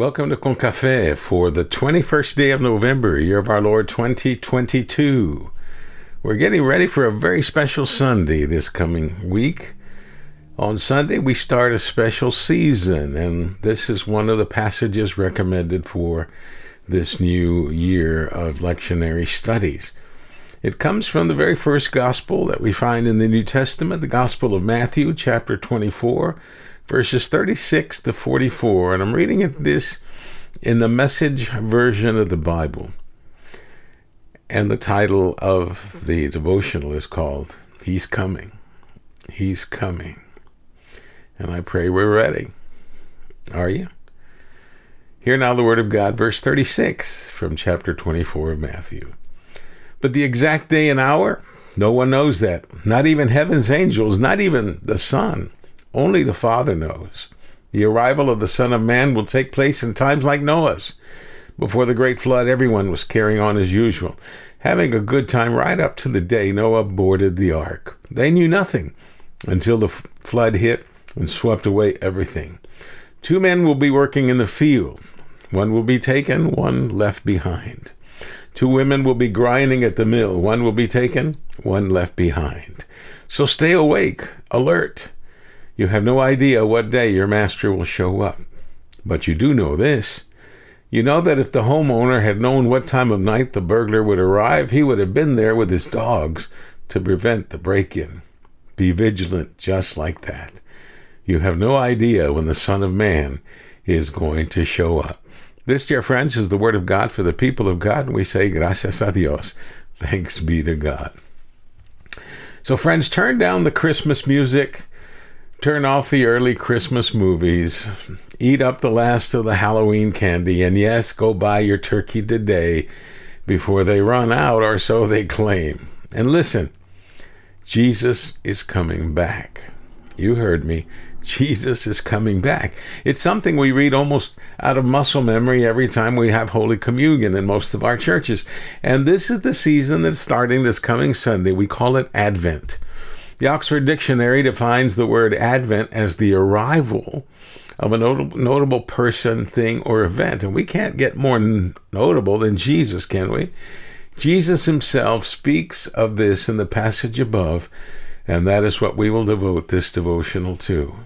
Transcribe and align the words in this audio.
Welcome 0.00 0.30
to 0.30 0.36
Con 0.38 0.54
Café 0.56 1.14
for 1.14 1.50
the 1.50 1.62
21st 1.62 2.34
day 2.34 2.50
of 2.52 2.62
November, 2.62 3.20
year 3.20 3.36
of 3.36 3.50
our 3.50 3.60
Lord 3.60 3.86
2022. 3.86 5.50
We're 6.22 6.36
getting 6.36 6.64
ready 6.64 6.86
for 6.86 7.04
a 7.04 7.12
very 7.12 7.42
special 7.42 7.84
Sunday 7.84 8.46
this 8.46 8.70
coming 8.70 9.28
week. 9.28 9.74
On 10.58 10.78
Sunday, 10.78 11.18
we 11.18 11.34
start 11.34 11.72
a 11.72 11.78
special 11.78 12.30
season, 12.30 13.14
and 13.14 13.56
this 13.60 13.90
is 13.90 14.06
one 14.06 14.30
of 14.30 14.38
the 14.38 14.46
passages 14.46 15.18
recommended 15.18 15.84
for 15.84 16.28
this 16.88 17.20
new 17.20 17.68
year 17.68 18.26
of 18.26 18.60
lectionary 18.60 19.26
studies. 19.26 19.92
It 20.62 20.78
comes 20.78 21.08
from 21.08 21.28
the 21.28 21.34
very 21.34 21.54
first 21.54 21.92
gospel 21.92 22.46
that 22.46 22.62
we 22.62 22.72
find 22.72 23.06
in 23.06 23.18
the 23.18 23.28
New 23.28 23.44
Testament, 23.44 24.00
the 24.00 24.06
Gospel 24.06 24.54
of 24.54 24.62
Matthew, 24.62 25.12
chapter 25.12 25.58
24, 25.58 26.40
verses 26.90 27.28
36 27.28 28.02
to 28.02 28.12
44. 28.12 28.94
And 28.94 29.02
I'm 29.02 29.14
reading 29.14 29.40
it 29.40 29.62
this 29.62 30.00
in 30.60 30.80
the 30.80 30.88
message 30.88 31.48
version 31.48 32.18
of 32.18 32.30
the 32.30 32.36
Bible. 32.36 32.90
And 34.50 34.68
the 34.68 34.76
title 34.76 35.36
of 35.38 36.04
the 36.04 36.28
devotional 36.28 36.92
is 36.92 37.06
called 37.06 37.56
He's 37.84 38.08
Coming. 38.08 38.50
He's 39.32 39.64
Coming. 39.64 40.20
And 41.38 41.52
I 41.52 41.60
pray 41.60 41.88
we're 41.88 42.12
ready. 42.12 42.48
Are 43.54 43.70
you? 43.70 43.86
Hear 45.20 45.36
now 45.36 45.54
the 45.54 45.62
word 45.62 45.78
of 45.78 45.90
God, 45.90 46.16
verse 46.16 46.40
36 46.40 47.30
from 47.30 47.54
chapter 47.54 47.94
24 47.94 48.50
of 48.52 48.58
Matthew. 48.58 49.12
But 50.00 50.12
the 50.12 50.24
exact 50.24 50.68
day 50.68 50.90
and 50.90 50.98
hour, 50.98 51.40
no 51.76 51.92
one 51.92 52.10
knows 52.10 52.40
that. 52.40 52.64
Not 52.84 53.06
even 53.06 53.28
heaven's 53.28 53.70
angels, 53.70 54.18
not 54.18 54.40
even 54.40 54.80
the 54.82 54.98
Son 54.98 55.52
only 55.94 56.22
the 56.22 56.34
Father 56.34 56.74
knows. 56.74 57.28
The 57.72 57.84
arrival 57.84 58.28
of 58.28 58.40
the 58.40 58.48
Son 58.48 58.72
of 58.72 58.82
Man 58.82 59.14
will 59.14 59.24
take 59.24 59.52
place 59.52 59.82
in 59.82 59.94
times 59.94 60.24
like 60.24 60.42
Noah's. 60.42 60.94
Before 61.58 61.86
the 61.86 61.94
great 61.94 62.20
flood, 62.20 62.48
everyone 62.48 62.90
was 62.90 63.04
carrying 63.04 63.40
on 63.40 63.56
as 63.56 63.72
usual, 63.72 64.16
having 64.60 64.94
a 64.94 65.00
good 65.00 65.28
time 65.28 65.54
right 65.54 65.78
up 65.78 65.96
to 65.96 66.08
the 66.08 66.20
day 66.20 66.52
Noah 66.52 66.84
boarded 66.84 67.36
the 67.36 67.52
ark. 67.52 67.98
They 68.10 68.30
knew 68.30 68.48
nothing 68.48 68.94
until 69.46 69.78
the 69.78 69.86
f- 69.86 70.06
flood 70.20 70.56
hit 70.56 70.86
and 71.16 71.28
swept 71.28 71.66
away 71.66 71.96
everything. 72.00 72.58
Two 73.22 73.40
men 73.40 73.64
will 73.64 73.74
be 73.74 73.90
working 73.90 74.28
in 74.28 74.38
the 74.38 74.46
field. 74.46 75.00
One 75.50 75.72
will 75.72 75.82
be 75.82 75.98
taken, 75.98 76.52
one 76.52 76.88
left 76.88 77.24
behind. 77.24 77.92
Two 78.54 78.68
women 78.68 79.04
will 79.04 79.14
be 79.14 79.28
grinding 79.28 79.84
at 79.84 79.96
the 79.96 80.04
mill. 80.04 80.40
One 80.40 80.64
will 80.64 80.72
be 80.72 80.88
taken, 80.88 81.36
one 81.62 81.90
left 81.90 82.16
behind. 82.16 82.84
So 83.28 83.46
stay 83.46 83.72
awake, 83.72 84.28
alert. 84.50 85.10
You 85.76 85.88
have 85.88 86.04
no 86.04 86.20
idea 86.20 86.66
what 86.66 86.90
day 86.90 87.10
your 87.10 87.26
master 87.26 87.72
will 87.72 87.84
show 87.84 88.20
up. 88.20 88.38
But 89.04 89.26
you 89.26 89.34
do 89.34 89.54
know 89.54 89.76
this. 89.76 90.24
You 90.90 91.02
know 91.02 91.20
that 91.20 91.38
if 91.38 91.52
the 91.52 91.62
homeowner 91.62 92.22
had 92.22 92.40
known 92.40 92.68
what 92.68 92.86
time 92.86 93.12
of 93.12 93.20
night 93.20 93.52
the 93.52 93.60
burglar 93.60 94.02
would 94.02 94.18
arrive, 94.18 94.72
he 94.72 94.82
would 94.82 94.98
have 94.98 95.14
been 95.14 95.36
there 95.36 95.54
with 95.54 95.70
his 95.70 95.86
dogs 95.86 96.48
to 96.88 97.00
prevent 97.00 97.50
the 97.50 97.58
break 97.58 97.96
in. 97.96 98.22
Be 98.76 98.90
vigilant 98.90 99.56
just 99.56 99.96
like 99.96 100.22
that. 100.22 100.52
You 101.24 101.38
have 101.38 101.56
no 101.56 101.76
idea 101.76 102.32
when 102.32 102.46
the 102.46 102.54
Son 102.54 102.82
of 102.82 102.92
Man 102.92 103.40
is 103.86 104.10
going 104.10 104.48
to 104.48 104.64
show 104.64 104.98
up. 104.98 105.22
This, 105.66 105.86
dear 105.86 106.02
friends, 106.02 106.36
is 106.36 106.48
the 106.48 106.58
word 106.58 106.74
of 106.74 106.86
God 106.86 107.12
for 107.12 107.22
the 107.22 107.32
people 107.32 107.68
of 107.68 107.78
God, 107.78 108.06
and 108.06 108.14
we 108.14 108.24
say, 108.24 108.50
Gracias 108.50 109.00
a 109.00 109.12
Dios. 109.12 109.54
Thanks 109.94 110.40
be 110.40 110.62
to 110.64 110.74
God. 110.74 111.12
So, 112.62 112.76
friends, 112.76 113.08
turn 113.08 113.38
down 113.38 113.62
the 113.62 113.70
Christmas 113.70 114.26
music 114.26 114.82
turn 115.60 115.84
off 115.84 116.08
the 116.08 116.24
early 116.24 116.54
Christmas 116.54 117.12
movies, 117.12 117.86
eat 118.38 118.62
up 118.62 118.80
the 118.80 118.90
last 118.90 119.34
of 119.34 119.44
the 119.44 119.56
Halloween 119.56 120.10
candy, 120.10 120.62
and 120.62 120.78
yes, 120.78 121.12
go 121.12 121.34
buy 121.34 121.60
your 121.60 121.76
turkey 121.76 122.22
today 122.22 122.88
before 123.46 123.84
they 123.84 124.00
run 124.00 124.32
out, 124.32 124.62
or 124.62 124.78
so 124.78 125.06
they 125.06 125.26
claim. 125.26 125.88
And 126.14 126.30
listen, 126.30 126.70
Jesus 127.64 128.38
is 128.42 128.62
coming 128.62 129.12
back. 129.12 129.62
You 130.16 130.36
heard 130.36 130.64
me. 130.64 130.86
Jesus 131.22 131.86
is 131.86 132.00
coming 132.00 132.40
back. 132.40 132.72
It's 133.04 133.20
something 133.20 133.58
we 133.58 133.70
read 133.70 133.92
almost 133.92 134.38
out 134.60 134.78
of 134.78 134.86
muscle 134.86 135.20
memory 135.20 135.66
every 135.66 135.88
time 135.88 136.16
we 136.16 136.30
have 136.30 136.50
Holy 136.50 136.78
Communion 136.78 137.34
in 137.34 137.44
most 137.44 137.74
of 137.74 137.84
our 137.84 137.98
churches. 137.98 138.46
And 138.82 139.06
this 139.06 139.28
is 139.30 139.42
the 139.42 139.52
season 139.52 140.00
that's 140.00 140.18
starting 140.18 140.62
this 140.62 140.78
coming 140.78 141.12
Sunday. 141.12 141.52
We 141.52 141.66
call 141.66 141.96
it 141.96 142.08
Advent. 142.14 142.78
The 143.40 143.46
Oxford 143.46 143.86
Dictionary 143.86 144.42
defines 144.42 144.96
the 144.96 145.06
word 145.06 145.32
Advent 145.32 145.94
as 145.94 146.16
the 146.16 146.34
arrival 146.34 147.26
of 147.78 147.90
a 147.90 147.96
notable, 147.96 148.36
notable 148.36 148.82
person, 148.82 149.46
thing, 149.46 149.80
or 149.80 150.04
event. 150.04 150.44
And 150.44 150.54
we 150.54 150.66
can't 150.66 150.98
get 150.98 151.16
more 151.16 151.38
notable 151.90 152.38
than 152.38 152.58
Jesus, 152.58 153.06
can 153.06 153.32
we? 153.32 153.48
Jesus 154.18 154.66
himself 154.66 155.24
speaks 155.24 155.86
of 155.86 156.16
this 156.16 156.50
in 156.50 156.58
the 156.58 156.66
passage 156.66 157.18
above, 157.18 157.70
and 158.28 158.46
that 158.46 158.62
is 158.62 158.82
what 158.82 158.98
we 158.98 159.08
will 159.08 159.24
devote 159.24 159.68
this 159.68 159.90
devotional 159.90 160.58
to. 160.58 160.96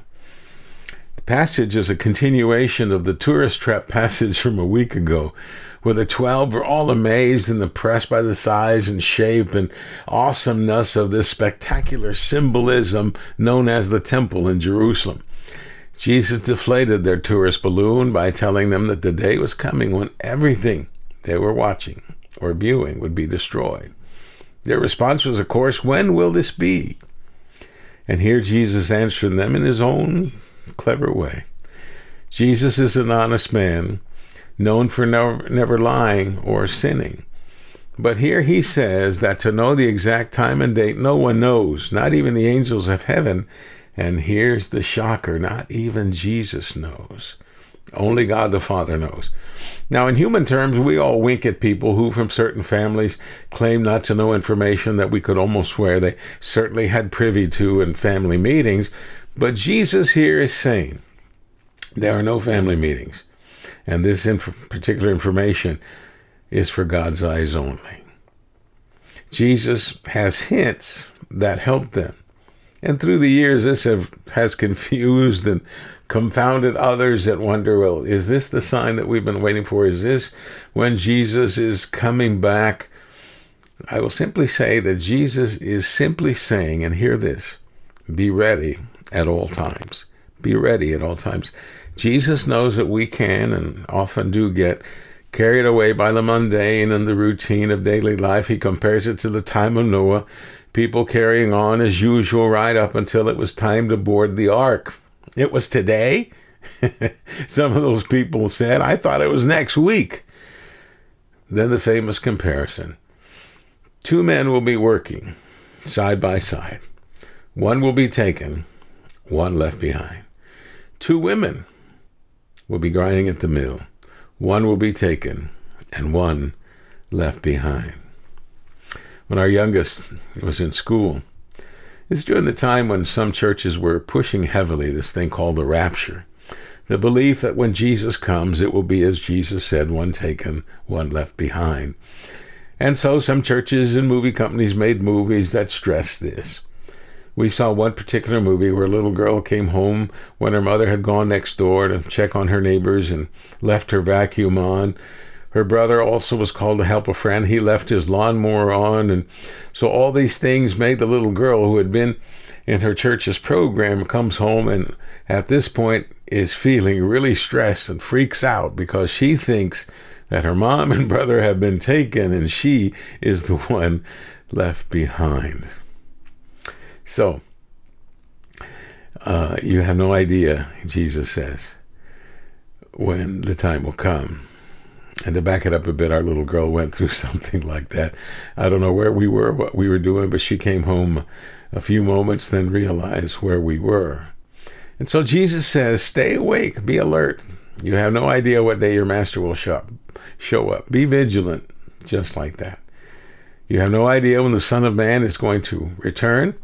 Passage 1.27 1.75
is 1.75 1.89
a 1.89 1.97
continuation 1.97 2.93
of 2.93 3.05
the 3.05 3.15
tourist 3.15 3.59
trap 3.59 3.89
passage 3.89 4.39
from 4.39 4.59
a 4.59 4.67
week 4.67 4.95
ago, 4.95 5.33
where 5.83 5.95
the 5.95 6.05
twelve 6.05 6.53
were 6.53 6.63
all 6.63 6.91
amazed 6.91 7.49
and 7.49 7.63
impressed 7.63 8.11
by 8.11 8.21
the 8.21 8.35
size 8.35 8.91
and 8.91 9.03
shape 9.03 9.55
and 9.55 9.71
awesomeness 10.07 10.97
of 10.97 11.11
this 11.11 11.27
spectacular 11.27 12.13
symbolism 12.13 13.15
known 13.39 13.71
as 13.71 13.89
the 13.89 14.01
temple 14.01 14.49
in 14.49 14.61
Jerusalem. 14.61 15.23
Jesus 15.97 16.41
deflated 16.41 17.05
their 17.05 17.17
tourist 17.17 17.63
balloon 17.63 18.13
by 18.13 18.31
telling 18.31 18.69
them 18.69 18.89
that 18.89 19.01
the 19.01 19.11
day 19.11 19.39
was 19.39 19.55
coming 19.55 19.93
when 19.93 20.11
everything 20.21 20.89
they 21.23 21.39
were 21.39 21.55
watching 21.55 22.03
or 22.39 22.53
viewing 22.53 23.01
would 23.01 23.15
be 23.15 23.27
destroyed. 23.27 23.95
Their 24.65 24.79
response 24.79 25.25
was, 25.25 25.39
of 25.39 25.49
course, 25.49 25.83
when 25.83 26.13
will 26.13 26.33
this 26.33 26.51
be? 26.51 26.99
And 28.07 28.21
here 28.21 28.43
Jesus 28.43 28.91
answered 28.91 29.31
them 29.31 29.57
in 29.57 29.63
his 29.63 29.81
own 29.81 30.33
clever 30.77 31.13
way. 31.13 31.45
Jesus 32.31 32.79
is 32.79 32.97
an 32.97 33.11
honest 33.11 33.53
man 33.53 34.01
known 34.59 34.89
for 34.89 35.07
never, 35.07 35.49
never 35.49 35.79
lying 35.79 36.39
or 36.39 36.67
sinning. 36.67 37.23
But 37.99 38.19
here 38.19 38.43
he 38.43 38.61
says 38.61 39.21
that 39.21 39.39
to 39.41 39.53
know 39.53 39.75
the 39.75 39.87
exact 39.87 40.33
time 40.33 40.61
and 40.61 40.75
date, 40.75 40.97
no 40.97 41.15
one 41.17 41.39
knows, 41.39 41.93
not 41.93 42.13
even 42.13 42.35
the 42.35 42.47
angels 42.47 42.89
of 42.89 43.05
heaven. 43.05 43.47
And 43.97 44.23
here's 44.23 44.71
the 44.71 44.83
shocker 44.83 45.39
not 45.39 45.71
even 45.71 46.13
Jesus 46.13 46.75
knows. 46.75 47.37
Only 47.93 48.27
God 48.27 48.51
the 48.51 48.61
Father 48.61 48.99
knows. 48.99 49.31
Now, 49.89 50.09
in 50.09 50.17
human 50.17 50.45
terms, 50.45 50.79
we 50.79 50.97
all 50.97 51.21
wink 51.21 51.47
at 51.47 51.61
people 51.61 51.95
who, 51.95 52.11
from 52.11 52.31
certain 52.31 52.63
families, 52.63 53.19
claim 53.51 53.83
not 53.83 54.03
to 54.05 54.15
know 54.15 54.35
information 54.35 54.97
that 54.97 55.11
we 55.11 55.21
could 55.21 55.39
almost 55.39 55.73
swear 55.73 56.01
they 56.01 56.17
certainly 56.41 56.89
had 56.89 57.13
privy 57.13 57.47
to 57.49 57.81
in 57.81 57.95
family 57.95 58.39
meetings. 58.39 58.91
But 59.37 59.55
Jesus 59.55 60.11
here 60.11 60.41
is 60.41 60.55
saying 60.55 61.01
there 61.97 62.17
are 62.17 62.23
no 62.23 62.41
family 62.41 62.77
meetings. 62.77 63.25
And 63.87 64.05
this 64.05 64.27
inf- 64.27 64.69
particular 64.69 65.11
information 65.11 65.79
is 66.51 66.71
for 66.71 66.85
God's 66.85 67.23
eyes 67.23 67.55
only. 67.55 68.03
Jesus 69.31 69.99
has 70.07 70.43
hints 70.43 71.11
that 71.31 71.59
help 71.59 71.93
them. 71.93 72.15
And 72.83 73.01
through 73.01 73.19
the 73.19 73.31
years, 73.31 73.65
this 73.65 73.85
have, 73.85 74.11
has 74.33 74.55
confused 74.55 75.47
and 75.47 75.61
confounded 76.07 76.77
others 76.77 77.25
that 77.25 77.41
wonder, 77.41 77.79
well, 77.81 78.05
is 78.05 78.29
this 78.29 78.49
the 78.49 78.61
sign 78.61 78.97
that 78.97 79.09
we've 79.09 79.25
been 79.25 79.43
waiting 79.43 79.65
for? 79.65 79.87
Is 79.87 80.03
this 80.03 80.33
when 80.73 80.97
Jesus 80.97 81.59
is 81.59 81.87
coming 81.87 82.41
back? 82.41 82.89
I 83.89 84.01
will 84.01 84.11
simply 84.11 84.47
say 84.47 84.81
that 84.81 84.97
Jesus 84.97 85.57
is 85.57 85.89
simply 85.89 86.35
saying, 86.35 86.85
and 86.85 86.95
hear 86.95 87.17
this 87.17 87.59
be 88.15 88.31
ready 88.31 88.79
at 89.15 89.29
all 89.29 89.49
times. 89.49 90.05
Be 90.43 90.55
ready 90.55 90.93
at 90.93 91.03
all 91.03 91.17
times. 91.17 91.53
Jesus 91.97 92.47
knows 92.47 92.77
that 92.77 92.89
we 92.89 93.07
can 93.07 93.53
and 93.53 93.87
often 93.89 94.31
do 94.31 94.53
get 94.53 94.83
carried 95.33 95.65
away 95.65 95.93
by 95.93 96.13
the 96.13 96.23
mundane 96.23 96.91
and 96.93 97.09
the 97.09 97.15
routine 97.15 97.71
of 97.71 97.85
daily 97.85 98.17
life. 98.17 98.49
He 98.49 98.59
compares 98.59 99.07
it 99.07 99.19
to 99.21 99.31
the 99.31 99.41
time 99.41 99.77
of 99.77 99.87
Noah, 99.87 100.25
people 100.73 101.05
carrying 101.05 101.53
on 101.53 101.81
as 101.81 102.03
usual 102.03 102.49
right 102.49 102.77
up 102.77 102.95
until 102.95 103.29
it 103.29 103.37
was 103.37 103.55
time 103.55 103.89
to 103.89 103.97
board 103.97 104.37
the 104.37 104.49
ark. 104.49 104.99
It 105.37 105.53
was 105.53 105.69
today? 105.69 106.31
Some 107.47 107.77
of 107.77 107.83
those 107.83 108.05
people 108.05 108.49
said, 108.49 108.81
I 108.81 108.97
thought 108.97 109.23
it 109.23 109.31
was 109.31 109.45
next 109.45 109.77
week. 109.77 110.25
Then 111.51 111.71
the 111.71 111.79
famous 111.79 112.19
comparison. 112.19 112.97
Two 114.03 114.23
men 114.23 114.51
will 114.51 114.61
be 114.61 114.77
working 114.77 115.35
side 115.85 116.21
by 116.21 116.39
side. 116.39 116.81
One 117.55 117.81
will 117.81 117.93
be 117.93 118.09
taken, 118.09 118.65
one 119.29 119.59
left 119.59 119.79
behind. 119.81 120.25
Two 120.99 121.19
women 121.19 121.65
will 122.69 122.79
be 122.79 122.91
grinding 122.91 123.29
at 123.29 123.41
the 123.41 123.49
mill. 123.49 123.81
One 124.39 124.67
will 124.67 124.77
be 124.77 124.93
taken, 124.93 125.51
and 125.93 126.13
one 126.13 126.55
left 127.11 127.43
behind. 127.43 127.93
When 129.29 129.39
our 129.39 129.49
youngest 129.49 130.03
was 130.43 130.61
in 130.61 130.73
school, 130.73 131.23
it's 132.11 132.25
during 132.25 132.45
the 132.45 132.53
time 132.53 132.89
when 132.89 133.05
some 133.05 133.33
churches 133.33 133.79
were 133.79 133.99
pushing 133.99 134.43
heavily 134.43 134.91
this 134.91 135.13
thing 135.13 135.31
called 135.31 135.57
the 135.57 135.65
rapture. 135.65 136.27
the 136.87 136.99
belief 136.99 137.41
that 137.41 137.57
when 137.57 137.73
Jesus 137.73 138.17
comes, 138.17 138.61
it 138.61 138.73
will 138.73 138.83
be 138.83 139.03
as 139.03 139.19
Jesus 139.19 139.65
said, 139.65 139.91
one 139.91 140.13
taken, 140.13 140.65
one 140.87 141.11
left 141.11 141.37
behind. 141.37 141.95
And 142.79 142.99
so 142.99 143.19
some 143.19 143.43
churches 143.43 143.97
and 143.97 144.07
movie 144.07 144.33
companies 144.33 144.75
made 144.75 145.01
movies 145.01 145.53
that 145.53 145.71
stressed 145.71 146.21
this. 146.21 146.61
We 147.37 147.49
saw 147.49 147.73
one 147.73 147.95
particular 147.95 148.41
movie 148.41 148.71
where 148.71 148.85
a 148.85 148.89
little 148.89 149.11
girl 149.11 149.41
came 149.41 149.69
home 149.69 150.11
when 150.39 150.53
her 150.53 150.63
mother 150.63 150.89
had 150.89 151.03
gone 151.03 151.29
next 151.29 151.59
door 151.59 151.89
to 151.89 152.01
check 152.03 152.37
on 152.37 152.49
her 152.49 152.61
neighbors 152.61 153.11
and 153.11 153.27
left 153.61 153.91
her 153.91 154.01
vacuum 154.01 154.57
on. 154.57 154.95
Her 155.51 155.65
brother 155.65 156.01
also 156.01 156.37
was 156.37 156.53
called 156.53 156.79
to 156.79 156.85
help 156.85 157.09
a 157.09 157.15
friend. 157.15 157.47
He 157.47 157.61
left 157.61 157.89
his 157.89 158.11
lawnmower 158.11 158.73
on. 158.73 159.11
And 159.11 159.27
so 159.73 159.89
all 159.89 160.13
these 160.13 160.39
things 160.39 160.77
made 160.77 160.99
the 160.99 161.07
little 161.07 161.33
girl 161.33 161.67
who 161.67 161.79
had 161.79 161.91
been 161.93 162.17
in 162.67 162.81
her 162.81 162.95
church's 162.95 163.39
program 163.39 164.05
comes 164.05 164.39
home 164.39 164.69
and 164.69 164.95
at 165.29 165.47
this 165.49 165.69
point 165.69 166.07
is 166.27 166.55
feeling 166.55 167.05
really 167.05 167.35
stressed 167.35 167.89
and 167.89 168.03
freaks 168.03 168.43
out 168.43 168.75
because 168.75 169.11
she 169.11 169.37
thinks 169.37 169.87
that 170.29 170.45
her 170.45 170.55
mom 170.55 170.91
and 170.91 171.09
brother 171.09 171.43
have 171.43 171.61
been 171.61 171.79
taken 171.79 172.33
and 172.33 172.51
she 172.51 172.93
is 173.21 173.45
the 173.45 173.57
one 173.57 174.05
left 174.51 174.89
behind. 174.91 175.67
So, 177.05 177.41
uh, 179.25 179.57
you 179.63 179.83
have 179.83 179.97
no 179.97 180.13
idea, 180.13 180.69
Jesus 180.87 181.31
says, 181.31 181.77
when 182.95 183.43
the 183.43 183.55
time 183.55 183.83
will 183.85 183.93
come. 183.93 184.47
And 185.25 185.35
to 185.35 185.43
back 185.43 185.65
it 185.65 185.73
up 185.73 185.87
a 185.87 185.93
bit, 185.93 186.11
our 186.11 186.23
little 186.23 186.45
girl 186.45 186.71
went 186.71 186.95
through 186.95 187.09
something 187.25 187.61
like 187.61 187.91
that. 187.91 188.15
I 188.57 188.69
don't 188.69 188.81
know 188.81 188.93
where 188.93 189.13
we 189.13 189.29
were, 189.29 189.53
what 189.53 189.75
we 189.75 189.89
were 189.89 189.99
doing, 189.99 190.31
but 190.31 190.41
she 190.41 190.59
came 190.59 190.85
home 190.85 191.25
a 191.73 191.81
few 191.81 192.03
moments, 192.03 192.49
then 192.49 192.71
realized 192.71 193.37
where 193.37 193.61
we 193.61 193.79
were. 193.79 194.29
And 194.99 195.09
so 195.09 195.23
Jesus 195.23 195.67
says, 195.67 196.03
Stay 196.03 196.35
awake, 196.35 196.87
be 196.87 196.97
alert. 196.99 197.41
You 197.83 197.95
have 197.97 198.13
no 198.13 198.29
idea 198.29 198.63
what 198.63 198.81
day 198.81 198.95
your 198.95 199.05
master 199.05 199.41
will 199.41 199.55
show 199.55 199.77
up. 199.77 199.91
Show 200.39 200.71
up. 200.71 200.91
Be 200.91 201.05
vigilant, 201.05 201.69
just 202.05 202.37
like 202.37 202.59
that. 202.59 202.79
You 203.69 203.81
have 203.81 203.91
no 203.91 204.07
idea 204.07 204.43
when 204.43 204.53
the 204.53 204.61
Son 204.61 204.85
of 204.85 204.95
Man 204.95 205.23
is 205.23 205.37
going 205.37 205.63
to 205.63 205.91
return. 205.99 206.55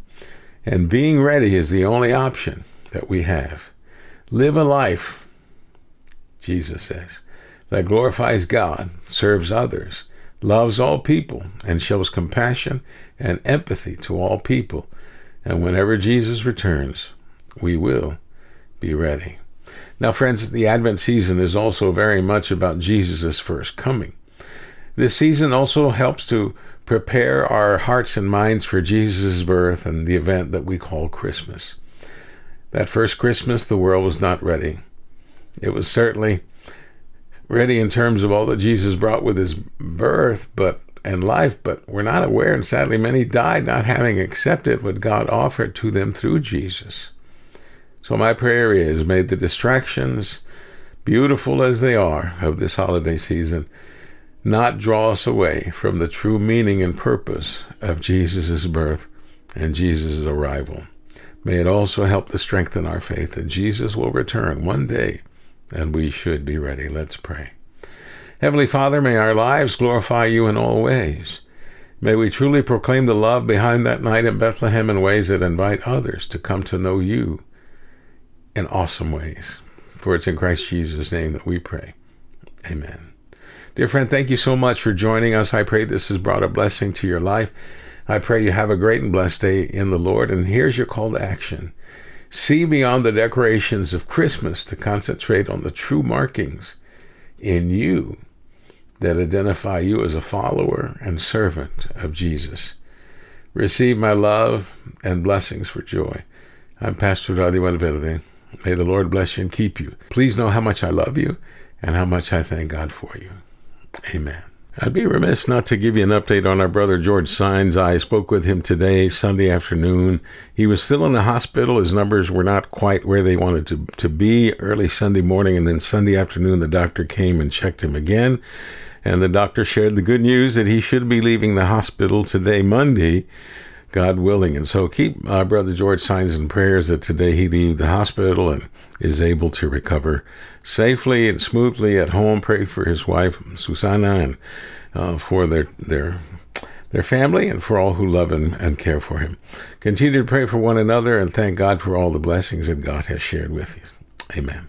And 0.66 0.88
being 0.88 1.22
ready 1.22 1.56
is 1.56 1.70
the 1.70 1.84
only 1.84 2.12
option 2.12 2.64
that 2.92 3.08
we 3.08 3.22
have. 3.22 3.70
Live 4.30 4.56
a 4.56 4.64
life, 4.64 5.26
Jesus 6.40 6.82
says, 6.82 7.20
that 7.70 7.86
glorifies 7.86 8.44
God, 8.44 8.90
serves 9.06 9.50
others, 9.50 10.04
loves 10.42 10.78
all 10.78 10.98
people, 10.98 11.44
and 11.64 11.80
shows 11.80 12.10
compassion 12.10 12.82
and 13.18 13.40
empathy 13.44 13.96
to 13.96 14.20
all 14.20 14.38
people. 14.38 14.86
And 15.44 15.62
whenever 15.62 15.96
Jesus 15.96 16.44
returns, 16.44 17.12
we 17.60 17.76
will 17.76 18.18
be 18.80 18.94
ready. 18.94 19.38
Now, 19.98 20.12
friends, 20.12 20.50
the 20.50 20.66
Advent 20.66 21.00
season 21.00 21.40
is 21.40 21.56
also 21.56 21.92
very 21.92 22.22
much 22.22 22.50
about 22.50 22.78
Jesus' 22.78 23.40
first 23.40 23.76
coming. 23.76 24.12
This 24.96 25.16
season 25.16 25.52
also 25.52 25.90
helps 25.90 26.26
to 26.26 26.54
prepare 26.90 27.46
our 27.46 27.78
hearts 27.78 28.16
and 28.16 28.28
minds 28.28 28.64
for 28.64 28.80
Jesus' 28.80 29.44
birth 29.44 29.86
and 29.86 30.02
the 30.02 30.16
event 30.16 30.50
that 30.50 30.64
we 30.64 30.76
call 30.76 31.08
Christmas. 31.08 31.76
That 32.72 32.88
first 32.88 33.16
Christmas, 33.16 33.64
the 33.64 33.76
world 33.76 34.04
was 34.04 34.20
not 34.20 34.42
ready. 34.42 34.80
It 35.62 35.70
was 35.70 35.86
certainly 35.86 36.40
ready 37.46 37.78
in 37.78 37.90
terms 37.90 38.24
of 38.24 38.32
all 38.32 38.44
that 38.46 38.56
Jesus 38.56 38.96
brought 38.96 39.22
with 39.22 39.36
his 39.36 39.54
birth, 39.54 40.50
but 40.56 40.80
and 41.04 41.22
life, 41.22 41.62
but 41.62 41.88
we're 41.88 42.02
not 42.02 42.24
aware, 42.24 42.52
and 42.52 42.66
sadly, 42.66 42.98
many 42.98 43.24
died 43.24 43.66
not 43.66 43.84
having 43.84 44.18
accepted 44.18 44.82
what 44.82 44.98
God 44.98 45.30
offered 45.30 45.76
to 45.76 45.92
them 45.92 46.12
through 46.12 46.40
Jesus. 46.40 47.12
So, 48.02 48.16
my 48.16 48.32
prayer 48.32 48.74
is 48.74 49.04
may 49.04 49.22
the 49.22 49.36
distractions, 49.36 50.40
beautiful 51.04 51.62
as 51.62 51.80
they 51.80 51.94
are, 51.94 52.34
of 52.42 52.58
this 52.58 52.74
holiday 52.74 53.16
season, 53.16 53.68
not 54.42 54.78
draw 54.78 55.10
us 55.10 55.26
away 55.26 55.70
from 55.72 55.98
the 55.98 56.08
true 56.08 56.38
meaning 56.38 56.82
and 56.82 56.96
purpose 56.96 57.64
of 57.80 58.00
Jesus' 58.00 58.66
birth 58.66 59.06
and 59.54 59.74
Jesus' 59.74 60.26
arrival. 60.26 60.84
May 61.44 61.60
it 61.60 61.66
also 61.66 62.04
help 62.04 62.28
to 62.28 62.38
strengthen 62.38 62.86
our 62.86 63.00
faith 63.00 63.32
that 63.32 63.46
Jesus 63.46 63.96
will 63.96 64.10
return 64.10 64.64
one 64.64 64.86
day 64.86 65.22
and 65.72 65.94
we 65.94 66.10
should 66.10 66.44
be 66.44 66.58
ready. 66.58 66.88
Let's 66.88 67.16
pray. 67.16 67.50
Heavenly 68.40 68.66
Father, 68.66 69.02
may 69.02 69.16
our 69.16 69.34
lives 69.34 69.76
glorify 69.76 70.26
you 70.26 70.46
in 70.46 70.56
all 70.56 70.82
ways. 70.82 71.40
May 72.00 72.14
we 72.14 72.30
truly 72.30 72.62
proclaim 72.62 73.04
the 73.04 73.14
love 73.14 73.46
behind 73.46 73.84
that 73.84 74.02
night 74.02 74.24
in 74.24 74.38
Bethlehem 74.38 74.88
in 74.88 75.02
ways 75.02 75.28
that 75.28 75.42
invite 75.42 75.82
others 75.82 76.26
to 76.28 76.38
come 76.38 76.62
to 76.64 76.78
know 76.78 76.98
you 76.98 77.42
in 78.56 78.66
awesome 78.68 79.12
ways. 79.12 79.60
For 79.96 80.14
it's 80.14 80.26
in 80.26 80.36
Christ 80.36 80.70
Jesus' 80.70 81.12
name 81.12 81.34
that 81.34 81.44
we 81.44 81.58
pray. 81.58 81.92
Amen. 82.70 83.09
Dear 83.76 83.86
friend, 83.86 84.10
thank 84.10 84.30
you 84.30 84.36
so 84.36 84.56
much 84.56 84.80
for 84.80 84.92
joining 84.92 85.32
us. 85.32 85.54
I 85.54 85.62
pray 85.62 85.84
this 85.84 86.08
has 86.08 86.18
brought 86.18 86.42
a 86.42 86.48
blessing 86.48 86.92
to 86.94 87.06
your 87.06 87.20
life. 87.20 87.52
I 88.08 88.18
pray 88.18 88.42
you 88.42 88.50
have 88.50 88.68
a 88.68 88.76
great 88.76 89.00
and 89.00 89.12
blessed 89.12 89.42
day 89.42 89.62
in 89.62 89.90
the 89.90 89.98
Lord. 89.98 90.30
And 90.32 90.46
here's 90.46 90.76
your 90.76 90.86
call 90.86 91.12
to 91.12 91.22
action 91.22 91.72
see 92.30 92.64
beyond 92.64 93.04
the 93.04 93.12
decorations 93.12 93.92
of 93.92 94.08
Christmas 94.08 94.64
to 94.64 94.76
concentrate 94.76 95.48
on 95.48 95.62
the 95.62 95.70
true 95.70 96.02
markings 96.02 96.76
in 97.40 97.70
you 97.70 98.18
that 99.00 99.16
identify 99.16 99.80
you 99.80 100.04
as 100.04 100.14
a 100.14 100.20
follower 100.20 100.96
and 101.00 101.20
servant 101.20 101.86
of 101.96 102.12
Jesus. 102.12 102.74
Receive 103.52 103.98
my 103.98 104.12
love 104.12 104.76
and 105.02 105.24
blessings 105.24 105.68
for 105.68 105.82
joy. 105.82 106.22
I'm 106.80 106.94
Pastor 106.94 107.34
Dadi 107.34 107.60
Valverde. 107.60 108.20
May 108.64 108.74
the 108.74 108.84
Lord 108.84 109.10
bless 109.10 109.36
you 109.36 109.42
and 109.42 109.52
keep 109.52 109.80
you. 109.80 109.96
Please 110.08 110.36
know 110.36 110.50
how 110.50 110.60
much 110.60 110.84
I 110.84 110.90
love 110.90 111.18
you 111.18 111.36
and 111.82 111.96
how 111.96 112.04
much 112.04 112.32
I 112.32 112.42
thank 112.42 112.70
God 112.70 112.92
for 112.92 113.16
you. 113.16 113.30
Amen. 114.14 114.42
I'd 114.78 114.92
be 114.92 115.04
remiss 115.04 115.46
not 115.48 115.66
to 115.66 115.76
give 115.76 115.96
you 115.96 116.04
an 116.04 116.10
update 116.10 116.50
on 116.50 116.60
our 116.60 116.68
brother 116.68 116.96
George 116.96 117.28
Signs. 117.28 117.76
I 117.76 117.98
spoke 117.98 118.30
with 118.30 118.44
him 118.44 118.62
today, 118.62 119.08
Sunday 119.08 119.50
afternoon. 119.50 120.20
He 120.54 120.66
was 120.66 120.82
still 120.82 121.04
in 121.04 121.12
the 121.12 121.24
hospital. 121.24 121.78
His 121.78 121.92
numbers 121.92 122.30
were 122.30 122.44
not 122.44 122.70
quite 122.70 123.04
where 123.04 123.22
they 123.22 123.36
wanted 123.36 123.66
to, 123.66 123.86
to 123.96 124.08
be 124.08 124.54
early 124.60 124.88
Sunday 124.88 125.22
morning, 125.22 125.56
and 125.56 125.66
then 125.66 125.80
Sunday 125.80 126.16
afternoon, 126.16 126.60
the 126.60 126.68
doctor 126.68 127.04
came 127.04 127.40
and 127.40 127.52
checked 127.52 127.82
him 127.82 127.96
again. 127.96 128.40
And 129.04 129.20
the 129.20 129.28
doctor 129.28 129.64
shared 129.64 129.96
the 129.96 130.02
good 130.02 130.20
news 130.20 130.54
that 130.54 130.66
he 130.66 130.80
should 130.80 131.08
be 131.08 131.20
leaving 131.20 131.56
the 131.56 131.66
hospital 131.66 132.22
today, 132.24 132.62
Monday, 132.62 133.26
God 133.92 134.18
willing. 134.18 134.56
And 134.56 134.68
so 134.68 134.88
keep 134.88 135.28
our 135.28 135.44
brother 135.44 135.72
George 135.72 136.00
Signs 136.00 136.36
and 136.36 136.48
prayers 136.48 136.88
that 136.88 137.02
today 137.02 137.32
he 137.32 137.48
leave 137.48 137.78
the 137.78 137.86
hospital 137.86 138.50
and 138.50 138.66
is 139.00 139.20
able 139.20 139.50
to 139.50 139.68
recover 139.68 140.24
safely 140.62 141.28
and 141.28 141.40
smoothly 141.40 141.98
at 141.98 142.10
home. 142.10 142.40
Pray 142.40 142.64
for 142.64 142.84
his 142.84 143.06
wife 143.06 143.42
Susanna 143.58 144.14
and 144.16 144.36
uh, 144.94 145.18
for 145.18 145.46
their 145.46 145.68
their 145.78 146.20
their 146.90 147.02
family 147.02 147.48
and 147.48 147.62
for 147.62 147.78
all 147.78 147.94
who 147.94 148.06
love 148.06 148.32
him 148.32 148.54
and 148.54 148.78
care 148.78 149.00
for 149.00 149.18
him. 149.18 149.36
Continue 149.78 150.20
to 150.20 150.26
pray 150.26 150.46
for 150.46 150.58
one 150.58 150.76
another 150.76 151.18
and 151.18 151.32
thank 151.32 151.56
God 151.56 151.80
for 151.80 151.96
all 151.96 152.10
the 152.10 152.18
blessings 152.18 152.66
that 152.66 152.82
God 152.82 153.06
has 153.06 153.22
shared 153.22 153.52
with 153.52 153.76
you. 153.76 154.38
Amen. 154.40 154.68